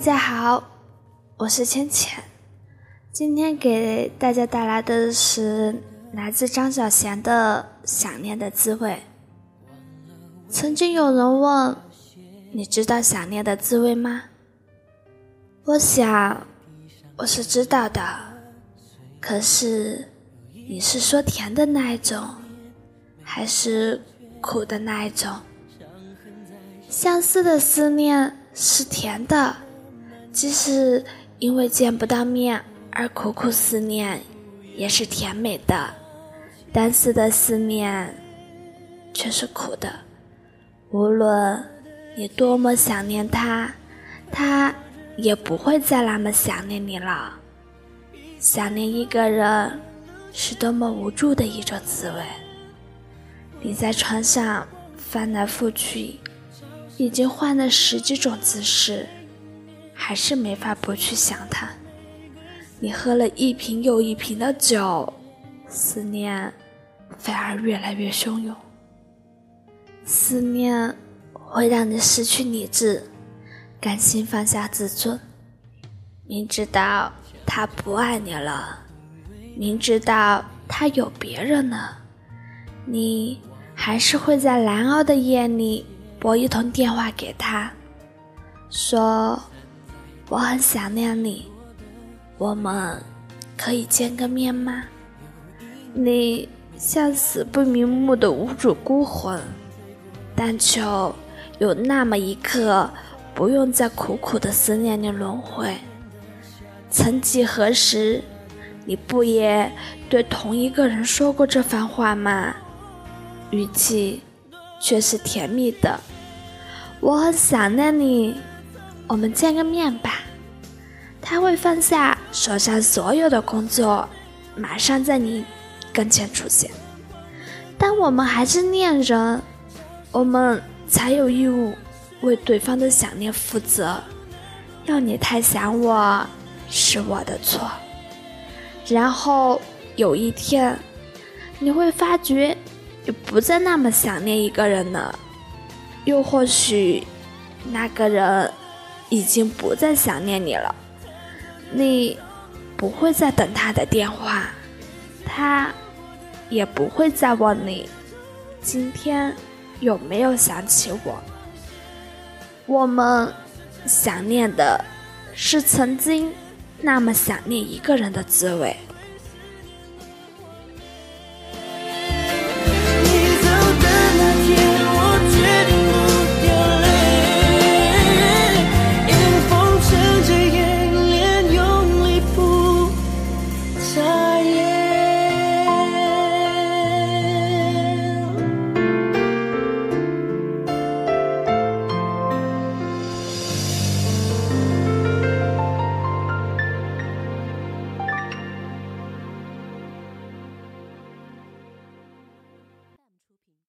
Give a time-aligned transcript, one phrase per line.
[0.00, 0.64] 大家好，
[1.36, 2.24] 我是浅浅，
[3.12, 5.78] 今天给大家带来的是
[6.14, 8.92] 来自张小娴的《想念的滋味》。
[10.48, 11.76] 曾经有人问
[12.50, 14.22] ：“你知道想念的滋味吗？”
[15.64, 16.46] 我想，
[17.18, 18.02] 我是知道的。
[19.20, 20.08] 可是，
[20.54, 22.26] 你是说甜的那一种，
[23.22, 24.00] 还是
[24.40, 25.30] 苦的那一种？
[26.88, 29.54] 相思的思念是甜的，
[30.32, 31.04] 即使
[31.38, 34.20] 因为见不到面而苦苦思念，
[34.76, 35.90] 也是甜美的。
[36.72, 38.14] 单丝的思念
[39.12, 39.92] 却是苦的。
[40.90, 41.64] 无论
[42.16, 43.72] 你多么想念他，
[44.30, 44.74] 他
[45.16, 47.34] 也不会再那么想念你了。
[48.38, 49.80] 想念一个人
[50.32, 52.22] 是多么无助的一种滋味。
[53.60, 54.66] 你在床上
[54.96, 56.20] 翻来覆去。
[56.96, 59.06] 已经换了十几种姿势，
[60.02, 61.68] 还是没法不去想他。
[62.80, 65.12] 你喝了一瓶又一瓶的酒，
[65.68, 66.50] 思念
[67.18, 68.56] 反而越来越汹涌。
[70.06, 70.96] 思念
[71.34, 73.04] 会让你失去理智，
[73.78, 75.20] 甘心放下自尊。
[76.26, 77.12] 明知道
[77.44, 78.78] 他不爱你了，
[79.54, 81.98] 明知道他有别人了，
[82.86, 83.38] 你
[83.74, 85.84] 还是会在难熬的夜里。
[86.18, 87.70] 拨一通电话给他，
[88.68, 89.42] 说
[90.30, 91.44] ：“我很想念你，
[92.38, 92.96] 我们
[93.58, 94.84] 可以见个面吗？”
[95.92, 99.38] 你像死不瞑目的无主孤魂，
[100.34, 101.14] 但求
[101.58, 102.88] 有那么一刻，
[103.34, 105.76] 不用再苦苦的思念你轮回。
[106.90, 108.22] 曾几何时，
[108.86, 109.70] 你不也
[110.08, 112.54] 对同一个人说过这番话吗？
[113.50, 114.22] 语气。
[114.82, 116.00] 却是甜蜜的，
[117.00, 118.40] 我很想念你，
[119.10, 120.20] 我们见个面吧。
[121.20, 124.08] 他会放下手上所有的工作，
[124.54, 125.44] 马上在你
[125.92, 126.70] 跟前出现。
[127.76, 129.42] 但我们还是恋人，
[130.12, 131.74] 我们才有义务
[132.20, 134.00] 为对方的想念负责。
[134.84, 136.24] 要你太想我，
[136.68, 137.68] 是我的错。
[138.86, 139.60] 然后
[139.96, 140.78] 有一天，
[141.58, 142.56] 你会发觉。
[143.04, 145.18] 你不再那么想念一个人了，
[146.04, 147.02] 又或许
[147.72, 148.52] 那个人
[149.10, 150.74] 已经不再想念你了。
[151.70, 152.18] 你
[152.76, 154.48] 不会再等他的电话，
[155.26, 155.70] 他
[156.48, 157.88] 也不会再问你
[158.62, 159.36] 今天
[159.80, 161.22] 有没有想起我。
[162.66, 163.32] 我们
[163.86, 164.82] 想念的
[165.34, 166.32] 是曾经
[166.80, 168.74] 那么想念一个人的滋味。